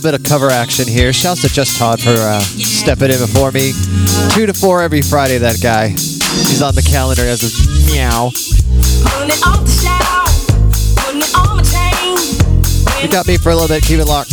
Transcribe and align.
little 0.00 0.18
bit 0.18 0.26
of 0.26 0.30
cover 0.30 0.50
action 0.50 0.88
here. 0.88 1.12
Shouts 1.12 1.42
to 1.42 1.48
Just 1.48 1.76
Todd 1.78 2.00
for 2.00 2.10
uh, 2.10 2.40
stepping 2.40 3.10
in 3.10 3.18
before 3.18 3.52
me. 3.52 3.72
Two 4.30 4.46
to 4.46 4.54
four 4.54 4.82
every 4.82 5.02
Friday, 5.02 5.38
that 5.38 5.60
guy. 5.60 5.88
He's 5.88 6.62
on 6.62 6.74
the 6.74 6.82
calendar 6.82 7.22
as 7.22 7.42
of 7.42 7.52
meow. 7.92 8.30
You 13.02 13.08
got 13.08 13.26
me 13.26 13.36
for 13.36 13.50
a 13.50 13.54
little 13.54 13.68
bit. 13.68 13.82
Keep 13.82 14.00
it 14.00 14.06
locked. 14.06 14.29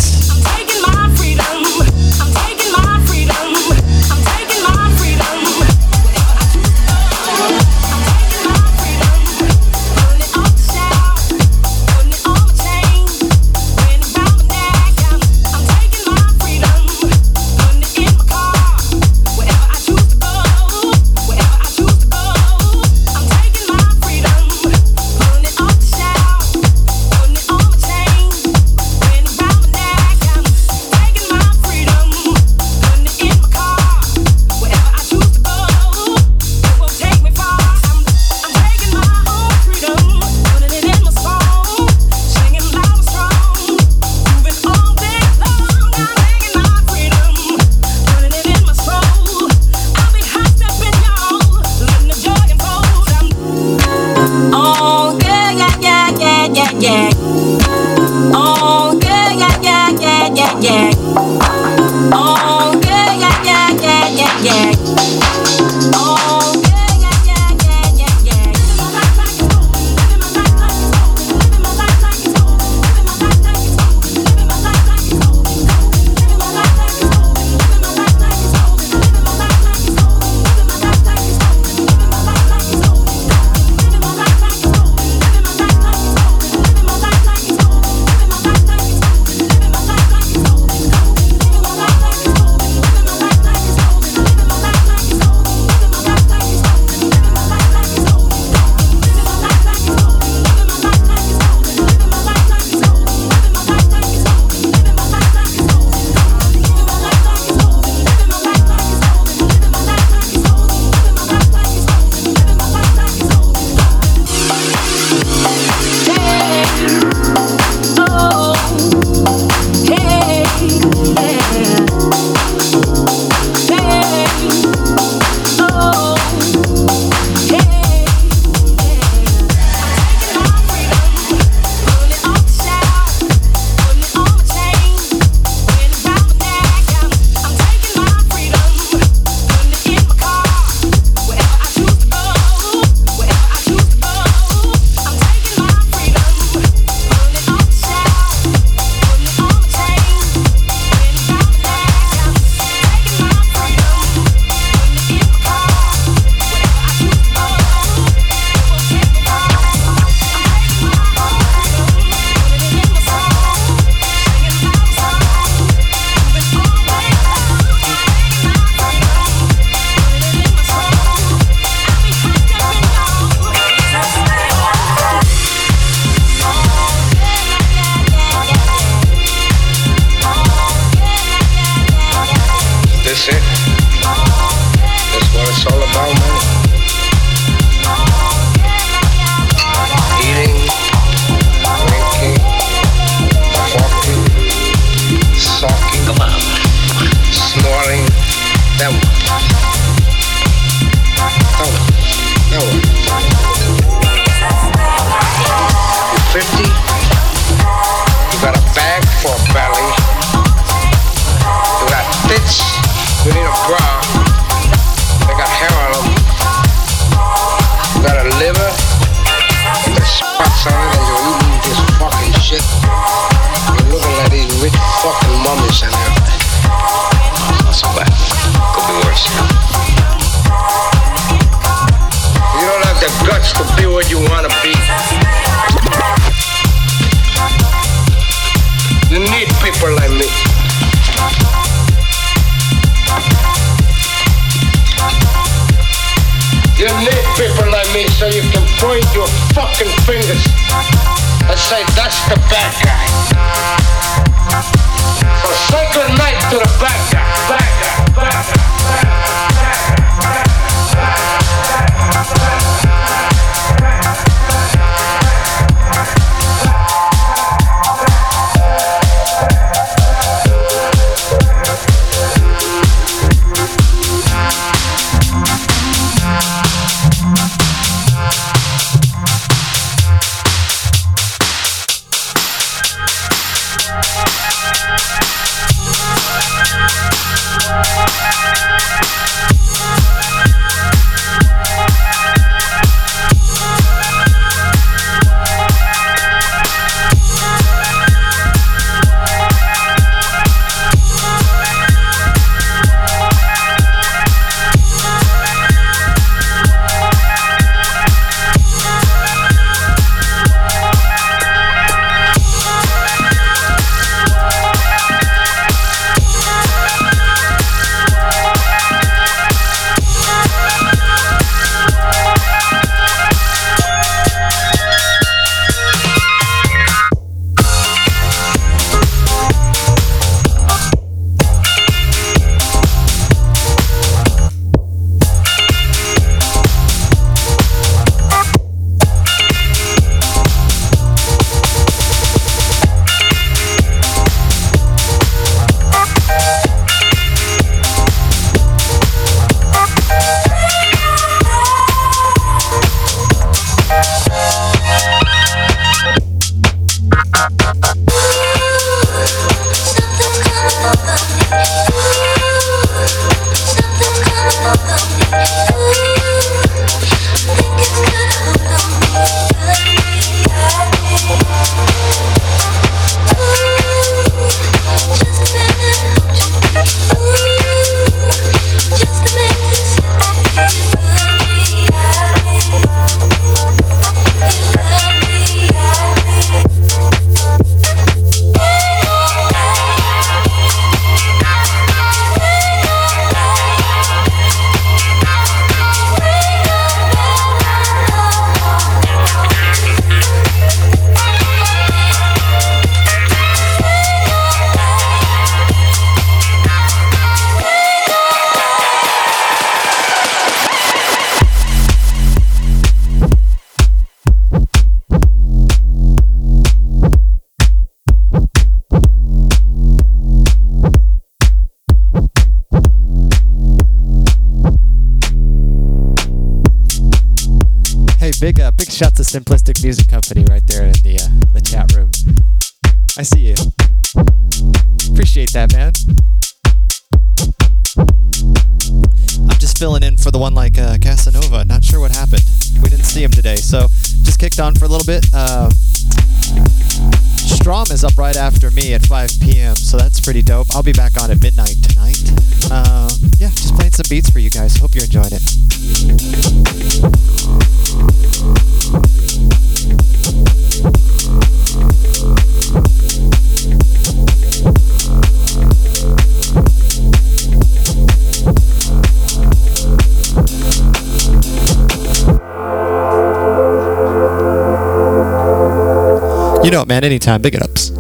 You 476.67 476.71
know 476.71 476.81
it, 476.81 476.87
man. 476.89 477.05
Anytime. 477.05 477.41
Big 477.41 477.55
it 477.55 477.61
ups. 477.61 477.93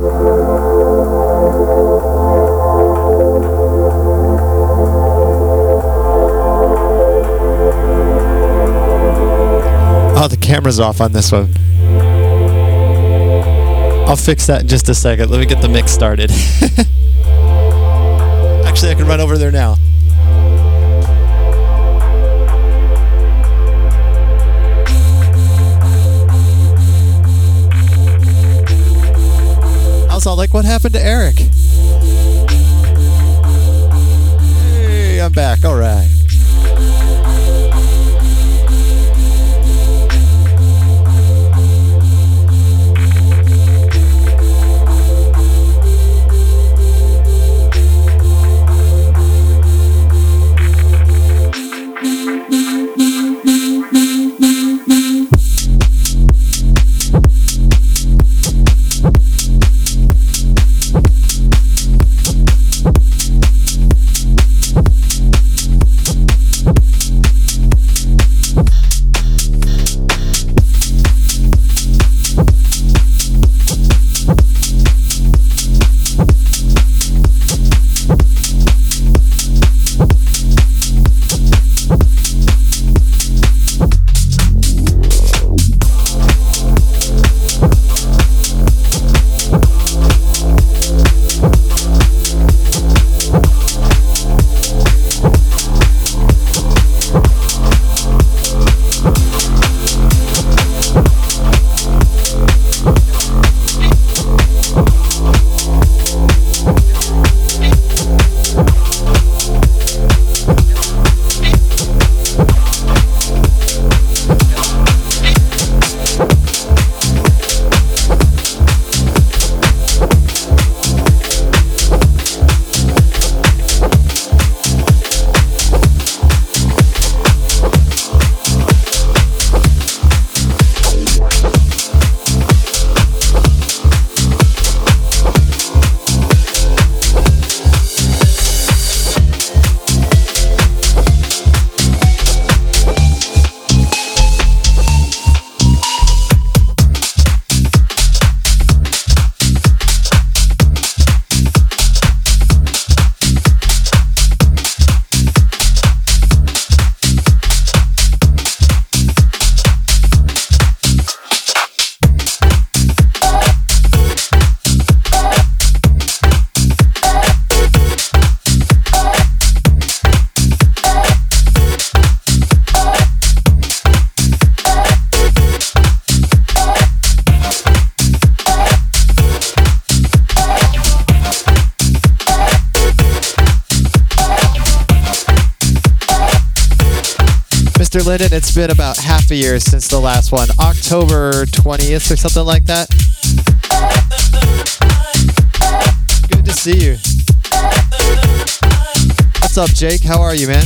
Oh, 10.19 10.27
the 10.29 10.35
camera's 10.35 10.81
off 10.81 10.99
on 10.99 11.13
this 11.13 11.31
one. 11.31 11.49
I'll 14.05 14.17
fix 14.17 14.47
that 14.47 14.63
in 14.63 14.67
just 14.67 14.89
a 14.89 14.93
second. 14.93 15.31
Let 15.31 15.39
me 15.39 15.45
get 15.45 15.61
the 15.61 15.69
mix 15.69 15.93
started. 15.93 16.29
Actually, 18.67 18.91
I 18.91 18.95
can 18.95 19.07
run 19.07 19.21
over 19.21 19.37
there 19.37 19.53
now. 19.53 19.77
All 30.27 30.35
like, 30.35 30.53
what 30.53 30.65
happened 30.65 30.93
to 30.93 31.01
Eric? 31.01 31.37
Hey, 34.73 35.21
I'm 35.21 35.31
back. 35.31 35.63
All 35.63 35.77
right. 35.77 36.16
Linden. 188.01 188.33
It's 188.33 188.53
been 188.53 188.69
about 188.69 188.97
half 188.97 189.31
a 189.31 189.35
year 189.35 189.59
since 189.59 189.87
the 189.87 189.99
last 189.99 190.31
one, 190.31 190.49
October 190.59 191.45
20th 191.45 192.11
or 192.11 192.15
something 192.15 192.45
like 192.45 192.65
that. 192.65 192.89
Good 196.29 196.45
to 196.45 196.53
see 196.53 196.77
you. 196.77 196.97
What's 199.41 199.57
up, 199.57 199.69
Jake? 199.69 200.03
How 200.03 200.21
are 200.21 200.35
you, 200.35 200.47
man? 200.47 200.65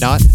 not. 0.00 0.29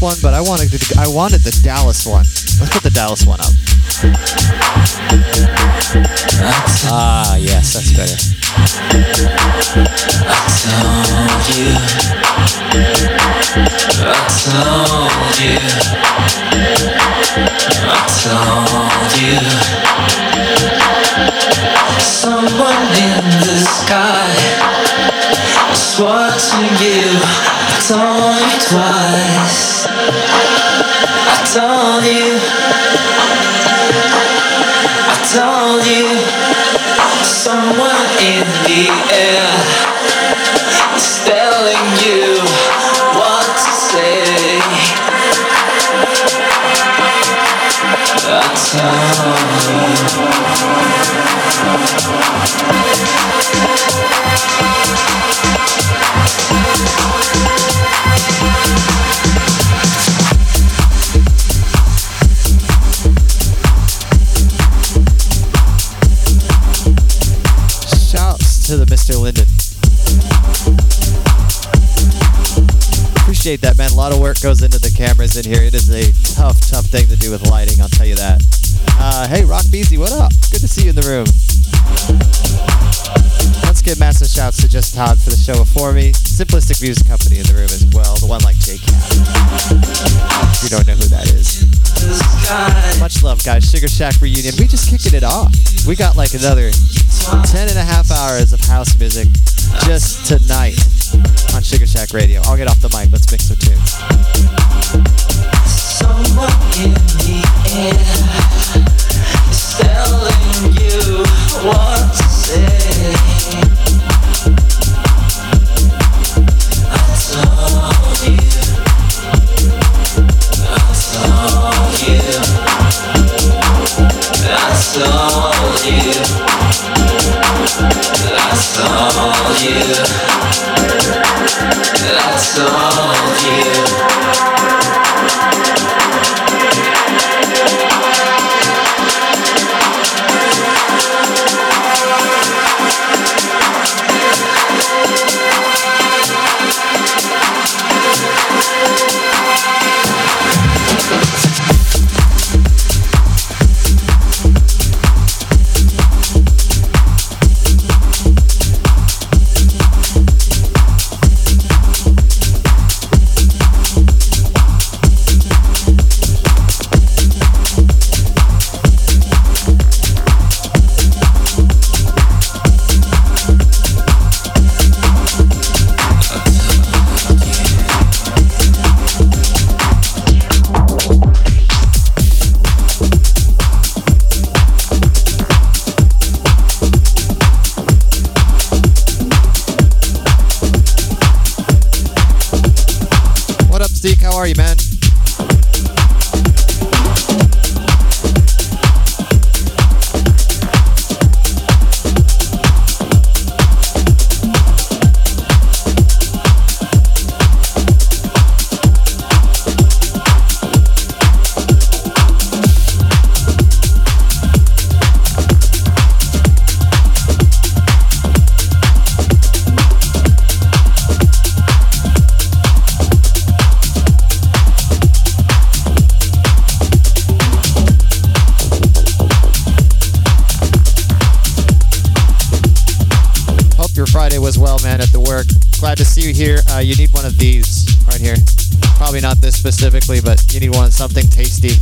One, 0.00 0.16
but 0.22 0.34
I 0.34 0.40
wanted 0.40 0.70
to, 0.70 0.98
I 0.98 1.08
wanted 1.08 1.40
the 1.40 1.50
Dallas 1.62 2.06
one. 2.06 2.24
Let's 2.60 2.70
put 2.72 2.82
the 2.82 2.90
Dallas 2.90 3.24
one 3.26 3.40
up. 3.40 3.52
Ah, 6.90 7.36
yes, 7.36 7.74
that's 7.74 7.92
better. 7.96 8.16
I 10.26 10.36
told 10.62 11.46
you. 11.56 11.74
I 17.90 18.06
told 18.18 19.12
you. 19.18 19.38
Someone 22.00 22.82
in 22.98 23.24
the 23.40 23.58
sky 23.66 24.30
is 25.72 25.98
watching 25.98 26.70
you. 26.84 27.57
Told 27.86 28.36
you 28.36 28.58
twice. 28.68 29.86
I 29.86 31.36
told 31.54 32.04
you. 32.04 32.36
I 35.06 35.16
told 35.32 35.86
you. 35.86 36.06
Someone 37.24 38.08
in 38.20 38.44
the 38.66 38.90
air 39.14 39.52
is 40.96 41.22
telling 41.24 41.86
you 42.02 42.42
what 43.14 43.46
to 43.46 43.70
say. 43.72 44.60
I 48.30 48.48
in 75.36 75.44
here. 75.44 75.62
It 75.62 75.74
is 75.74 75.90
a 75.90 76.12
tough, 76.34 76.60
tough 76.70 76.86
thing 76.86 77.06
to 77.08 77.16
do 77.16 77.30
with 77.30 77.42
lighting, 77.50 77.80
I'll 77.80 77.88
tell 77.88 78.06
you 78.06 78.14
that. 78.16 78.40
Uh, 78.98 79.28
hey, 79.28 79.44
Rock 79.44 79.64
Beezy, 79.70 79.98
what 79.98 80.12
up? 80.12 80.30
Good 80.50 80.60
to 80.62 80.68
see 80.68 80.84
you 80.84 80.90
in 80.90 80.96
the 80.96 81.04
room. 81.04 81.26
Let's 83.66 83.82
give 83.82 83.98
massive 83.98 84.28
shouts 84.28 84.62
to 84.62 84.68
Just 84.68 84.94
Todd 84.94 85.18
for 85.18 85.30
the 85.30 85.36
show 85.36 85.58
before 85.58 85.92
me. 85.92 86.12
Simplistic 86.12 86.80
Views 86.80 87.02
Company 87.02 87.38
in 87.38 87.46
the 87.46 87.54
room 87.54 87.68
as 87.68 87.84
well, 87.92 88.16
the 88.16 88.26
one 88.26 88.40
like 88.42 88.56
J 88.58 88.78
Cat. 88.78 89.02
If 90.54 90.62
you 90.64 90.70
don't 90.70 90.86
know 90.86 90.94
who 90.94 91.08
that 91.10 91.26
is. 91.34 91.66
Much 93.00 93.22
love, 93.22 93.44
guys. 93.44 93.68
Sugar 93.68 93.88
Shack 93.88 94.20
reunion. 94.20 94.54
We 94.58 94.66
just 94.66 94.88
kicking 94.88 95.14
it 95.14 95.24
off. 95.24 95.52
We 95.86 95.96
got 95.96 96.16
like 96.16 96.32
another 96.34 96.70
10 96.70 97.68
and 97.68 97.78
a 97.78 97.84
half 97.84 98.10
hours 98.10 98.52
of 98.52 98.60
house 98.60 98.96
music 98.98 99.28
just 99.84 100.26
tonight 100.26 100.78
on 101.54 101.62
Sugar 101.62 101.86
Shack 101.86 102.12
Radio. 102.14 102.40
I'll 102.44 102.56
get 102.56 102.68
off 102.68 102.80
the 102.80 102.88
mic. 102.94 103.10
Let's 103.10 103.30
mix 103.30 103.50
some 103.50 103.58
tunes. 103.58 105.07
Somewhere 106.38 106.84
in 106.84 106.94
the 106.94 107.42
air, 107.74 108.57
you 236.28 236.34
here, 236.34 236.58
uh, 236.70 236.78
you 236.78 236.94
need 236.96 237.10
one 237.12 237.24
of 237.24 237.38
these 237.38 237.88
right 238.06 238.20
here. 238.20 238.36
Probably 238.96 239.20
not 239.20 239.38
this 239.38 239.56
specifically, 239.56 240.20
but 240.20 240.42
you 240.52 240.60
need 240.60 240.74
one 240.74 240.90
something 240.90 241.26
tasty. 241.28 241.72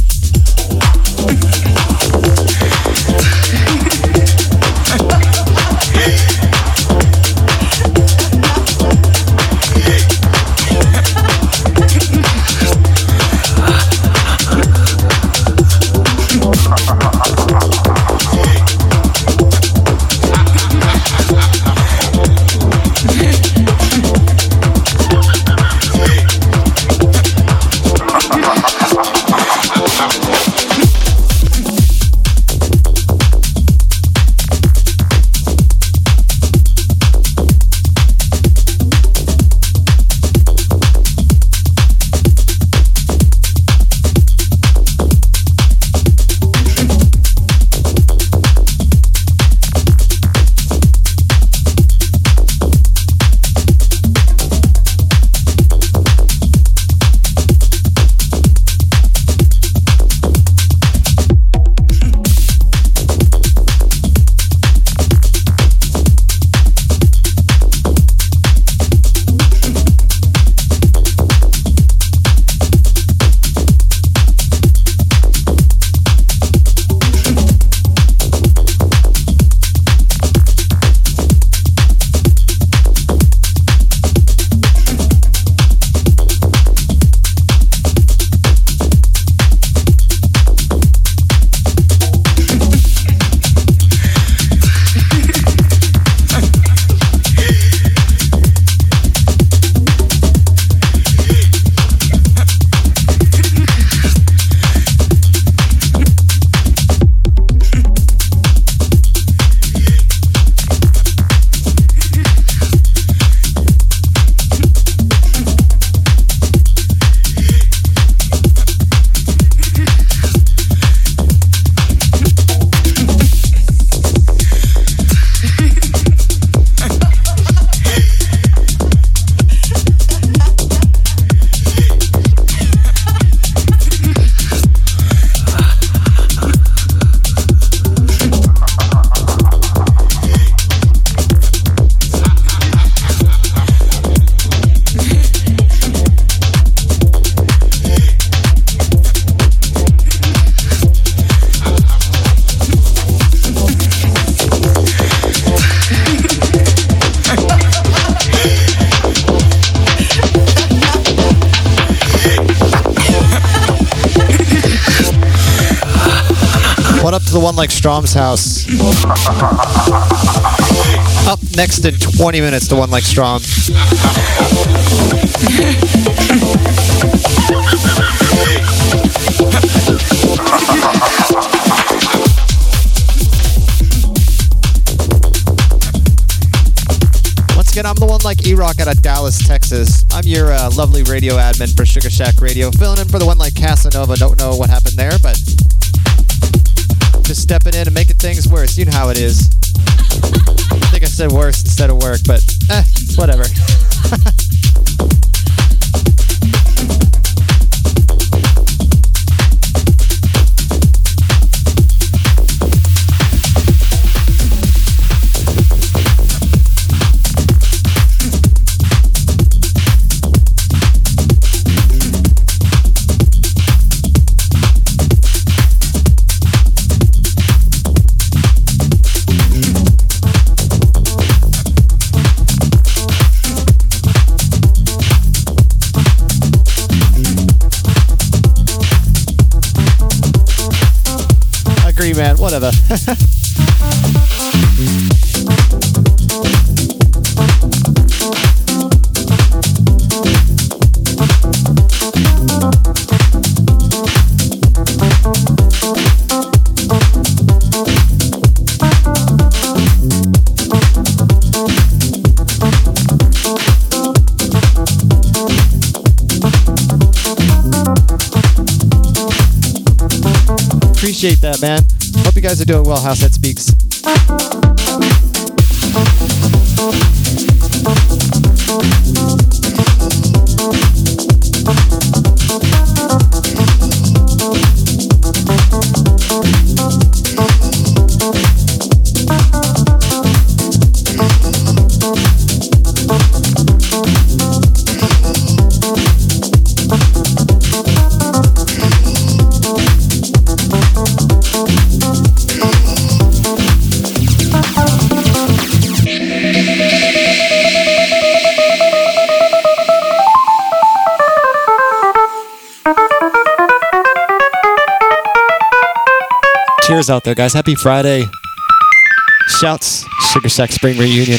Up 167.16 167.22
to 167.22 167.32
the 167.32 167.40
one 167.40 167.56
like 167.56 167.70
Strom's 167.70 168.12
house. 168.12 168.66
Up 171.26 171.40
next 171.56 171.82
in 171.86 171.94
20 171.94 172.40
minutes, 172.42 172.68
the 172.68 172.76
one 172.76 172.90
like 172.90 173.04
Strom. 173.04 173.40
Once 187.56 187.72
again, 187.72 187.86
I'm 187.86 187.94
the 187.94 188.04
one 188.06 188.20
like 188.24 188.46
E-Rock 188.46 188.78
out 188.78 188.88
of 188.88 189.00
Dallas, 189.00 189.38
Texas. 189.38 190.04
I'm 190.12 190.26
your 190.26 190.52
uh, 190.52 190.70
lovely 190.76 191.02
radio 191.04 191.36
admin 191.36 191.74
for 191.74 191.86
Sugar 191.86 192.10
Shack 192.10 192.42
Radio, 192.42 192.70
filling 192.72 192.98
in 193.00 193.08
for 193.08 193.18
the 193.18 193.24
one 193.26 193.38
like 193.38 193.54
Casanova. 193.54 194.16
Don't 194.16 194.38
know 194.38 194.54
what 194.54 194.68
happened 194.68 194.96
there, 194.96 195.18
but 195.22 195.38
just 197.26 197.42
stepping 197.42 197.74
in 197.74 197.88
and 197.88 197.94
making 197.94 198.14
things 198.16 198.46
worse. 198.46 198.78
You 198.78 198.84
know 198.84 198.92
how 198.92 199.08
it 199.08 199.18
is. 199.18 199.50
I 200.70 200.78
think 200.94 201.02
I 201.02 201.06
said 201.06 201.32
worse 201.32 201.60
instead 201.62 201.90
of 201.90 202.00
work, 202.00 202.20
but 202.24 202.44
eh, 202.70 202.84
whatever. 203.16 203.42
Whatever. 242.46 242.70
Appreciate 270.92 271.40
that, 271.40 271.58
man. 271.60 271.85
Guys 272.46 272.60
are 272.60 272.64
doing 272.64 272.84
well. 272.84 273.00
House 273.00 273.22
that 273.22 273.32
speaks. 273.32 273.72
Cheers 316.96 317.10
out 317.10 317.24
there, 317.24 317.34
guys. 317.34 317.52
Happy 317.52 317.74
Friday. 317.74 318.26
Shouts, 319.60 320.06
Sugar 320.32 320.48
Shack 320.48 320.72
Spring 320.72 320.96
Reunion. 320.96 321.38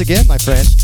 Again, 0.00 0.26
my 0.26 0.38
friend. 0.38 0.81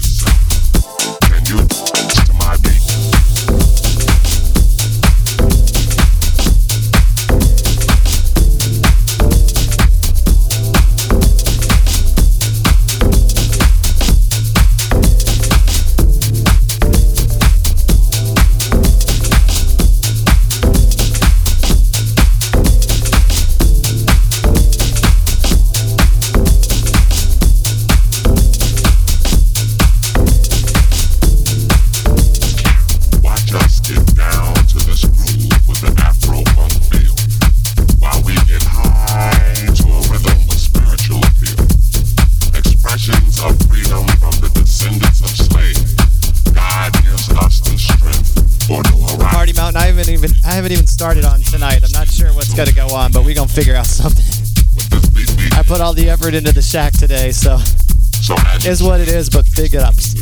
Into 56.34 56.52
the 56.52 56.62
shack 56.62 56.92
today, 56.92 57.30
so, 57.30 57.58
so 57.58 58.34
is 58.68 58.82
what 58.82 59.00
it 59.00 59.08
is, 59.08 59.30
but 59.30 59.46
big 59.56 59.74
it 59.74 59.82
ups. 59.82 60.17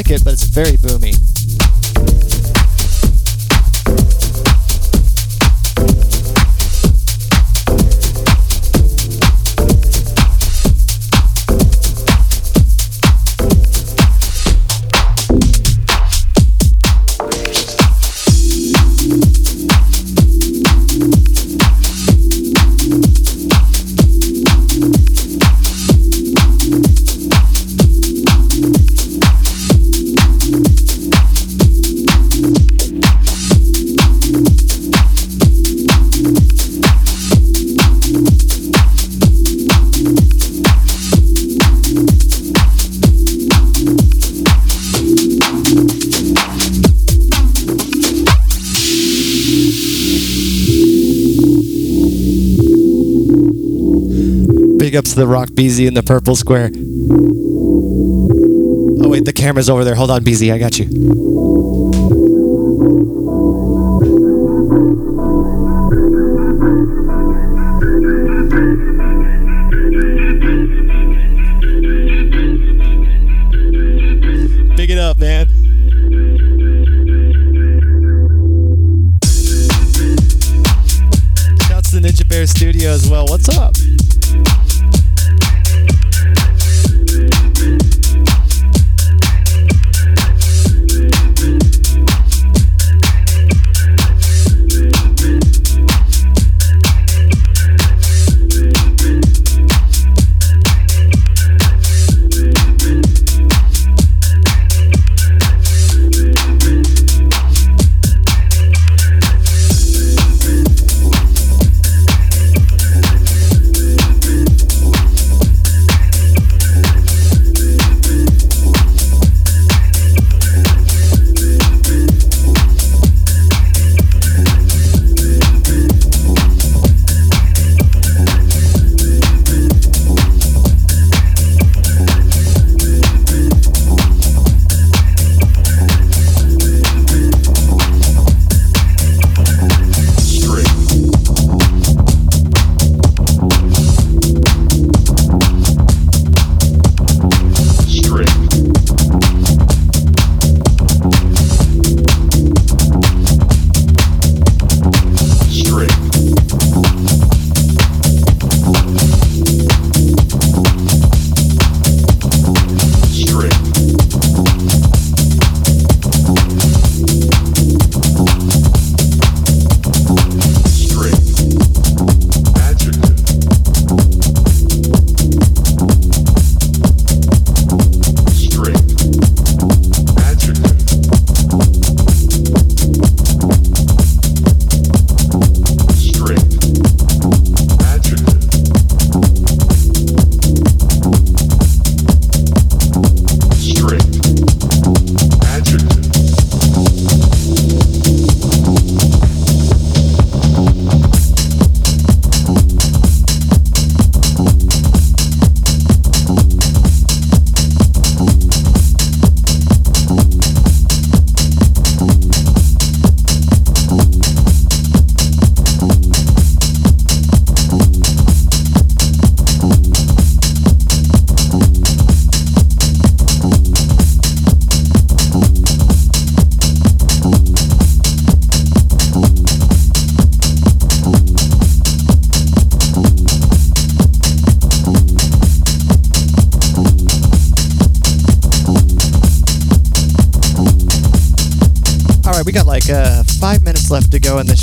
Like 0.00 0.10
it, 0.12 0.24
but 0.24 0.39
The 55.14 55.26
Rock 55.26 55.48
BZ 55.50 55.88
in 55.88 55.94
the 55.94 56.02
purple 56.02 56.36
square. 56.36 56.70
Oh 59.02 59.08
wait, 59.08 59.24
the 59.24 59.32
camera's 59.32 59.68
over 59.68 59.84
there. 59.84 59.94
Hold 59.94 60.10
on, 60.10 60.22
BZ, 60.22 60.52
I 60.52 60.58
got 60.58 60.78
you. 60.78 61.79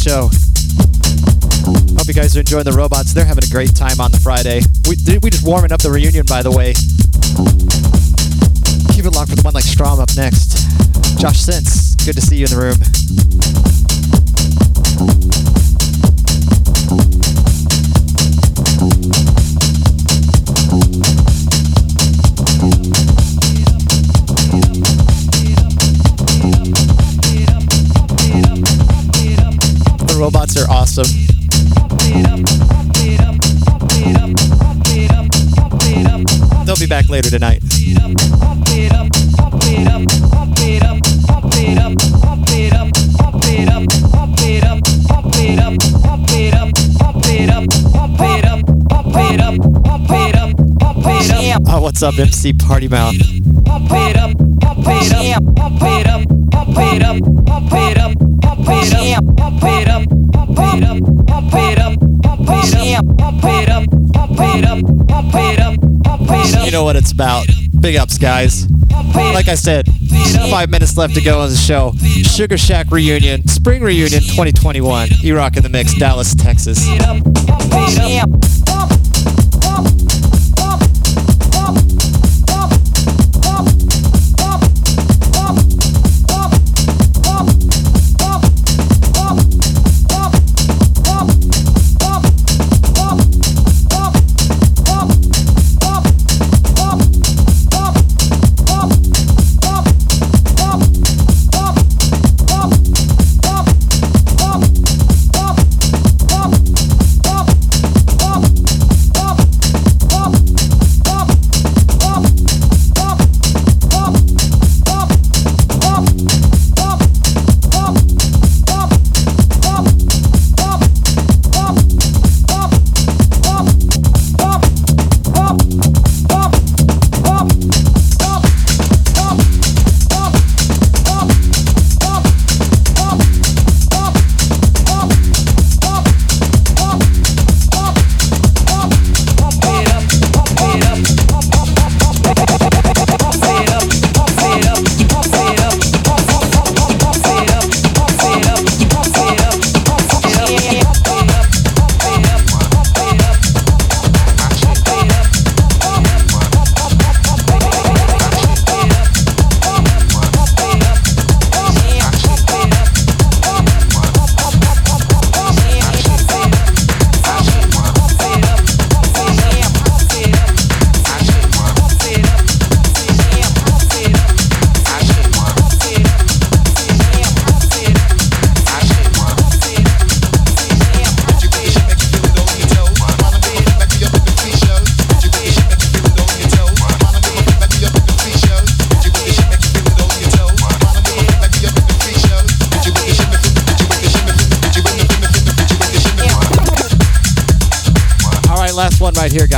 Show. 0.07 0.29
Hope 1.99 2.07
you 2.07 2.13
guys 2.13 2.37
are 2.37 2.39
enjoying 2.39 2.63
the 2.63 2.71
robots. 2.71 3.13
They're 3.13 3.25
having 3.25 3.43
a 3.43 3.51
great 3.51 3.75
time 3.75 3.99
on 3.99 4.11
the 4.11 4.19
Friday. 4.19 4.61
We, 4.87 4.95
we 5.19 5.29
just 5.29 5.45
warming 5.45 5.73
up 5.73 5.81
the 5.81 5.91
reunion, 5.91 6.25
by 6.25 6.41
the 6.41 6.51
way. 6.51 6.71
Keep 8.95 9.03
it 9.03 9.11
locked 9.11 9.31
for 9.31 9.35
the 9.35 9.43
one 9.43 9.53
like 9.53 9.65
Strom 9.65 9.99
up 9.99 10.09
next. 10.15 10.63
Josh 11.19 11.39
Sense, 11.41 11.95
good 12.05 12.15
to 12.15 12.21
see 12.21 12.37
you 12.37 12.45
in 12.45 12.51
the 12.51 12.57
room. 12.57 13.26
Be 36.87 36.89
back 36.89 37.09
later 37.09 37.29
tonight. 37.29 37.61
Oh, 51.69 51.81
what's 51.81 52.03
up, 52.03 52.17
MC 52.17 52.53
Party 52.53 52.87
Mouth? 52.87 53.15
You 66.65 66.71
know 66.71 66.83
what 66.83 66.95
it's 66.95 67.11
about. 67.11 67.45
Big 67.79 67.95
ups, 67.95 68.17
guys. 68.17 68.69
Like 69.15 69.47
I 69.47 69.55
said, 69.55 69.87
five 70.49 70.69
minutes 70.69 70.97
left 70.97 71.15
to 71.15 71.21
go 71.21 71.39
on 71.41 71.49
the 71.49 71.55
show. 71.55 71.93
Sugar 72.23 72.57
Shack 72.57 72.91
reunion, 72.91 73.47
spring 73.47 73.81
reunion 73.81 74.21
2021. 74.21 75.09
E-Rock 75.23 75.57
in 75.57 75.63
the 75.63 75.69
mix, 75.69 75.93
Dallas, 75.95 76.35
Texas. 76.35 76.85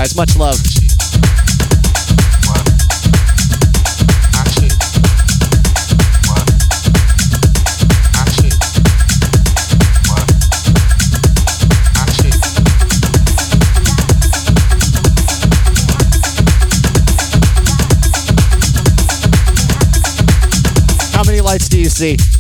Guys. 0.10 0.16
Much 0.16 0.38
love. 0.38 0.56
How 21.14 21.24
many 21.24 21.42
lights 21.42 21.68
do 21.68 21.80
you 21.80 21.90
see? 21.90 22.39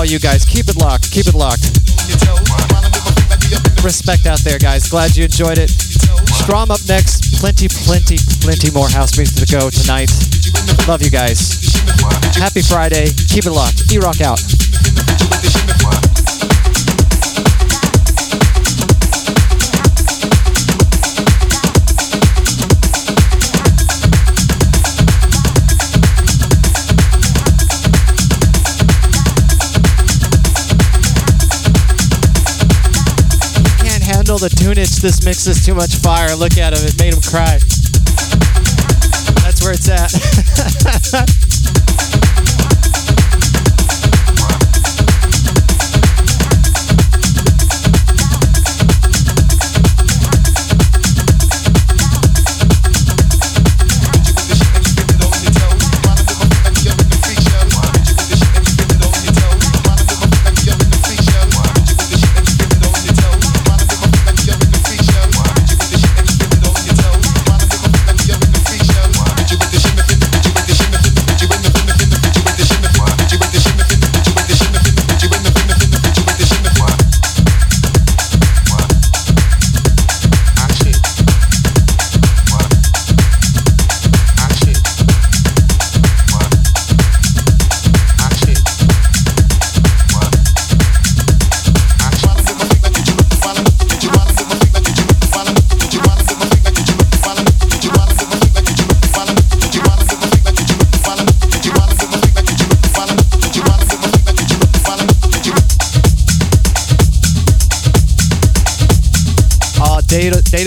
All 0.00 0.06
you 0.06 0.18
guys. 0.18 0.46
Keep 0.46 0.68
it 0.68 0.76
locked. 0.76 1.12
Keep 1.12 1.26
it 1.26 1.34
locked. 1.34 1.60
Respect 3.84 4.24
out 4.24 4.40
there, 4.40 4.58
guys. 4.58 4.88
Glad 4.88 5.14
you 5.14 5.24
enjoyed 5.24 5.58
it. 5.58 5.68
Strom 5.68 6.70
up 6.70 6.80
next. 6.88 7.38
Plenty, 7.38 7.68
plenty, 7.68 8.16
plenty 8.40 8.70
more 8.70 8.88
house 8.88 9.18
music 9.18 9.46
to 9.46 9.52
go 9.52 9.68
tonight. 9.68 10.10
Love 10.88 11.02
you 11.02 11.10
guys. 11.10 11.60
Happy 12.34 12.62
Friday. 12.62 13.08
Keep 13.28 13.44
it 13.44 13.52
locked. 13.52 13.92
E-Rock 13.92 14.22
out. 14.22 14.40
The 34.40 34.48
tunage. 34.48 35.02
This 35.02 35.22
mix 35.22 35.46
is 35.46 35.64
too 35.64 35.74
much 35.74 35.96
fire. 35.96 36.34
Look 36.34 36.56
at 36.56 36.72
him. 36.72 36.86
It 36.86 36.98
made 36.98 37.12
him 37.12 37.20
cry. 37.20 37.58
That's 39.44 39.62
where 39.62 39.72
it's 39.72 39.88
at. 39.88 41.46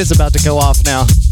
data's 0.03 0.11
about 0.11 0.33
to 0.33 0.43
go 0.43 0.57
off 0.57 0.83
now. 0.85 1.22